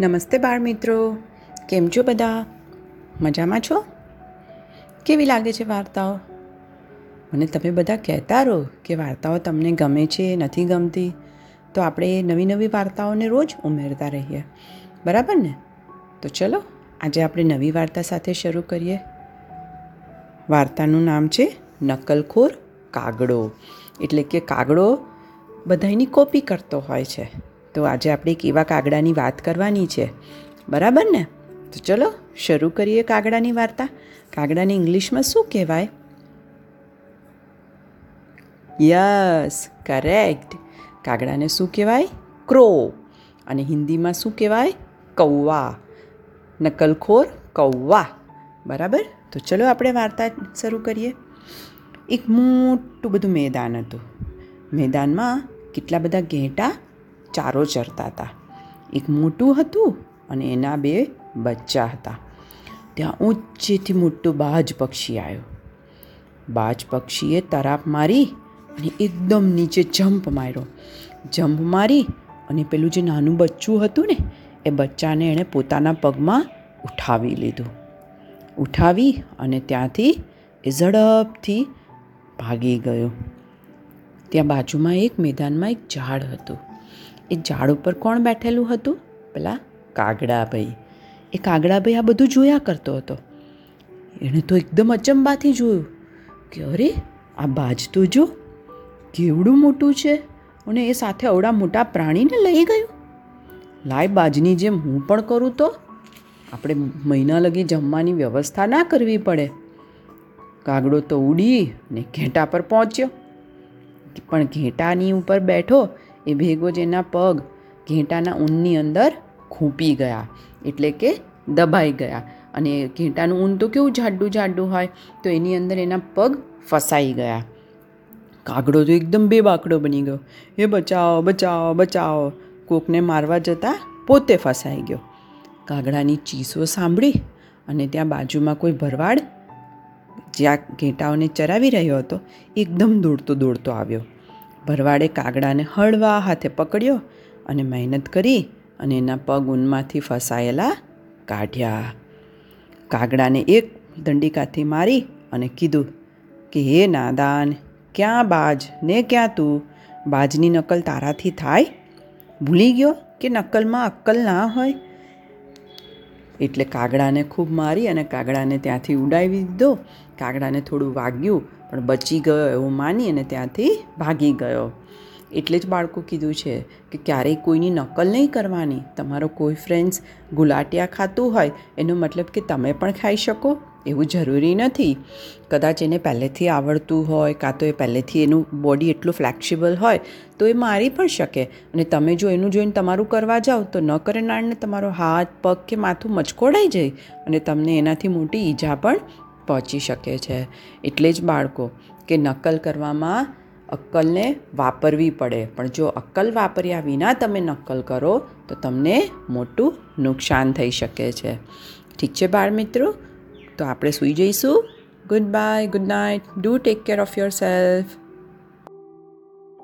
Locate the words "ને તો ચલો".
15.36-16.62, 31.10-32.12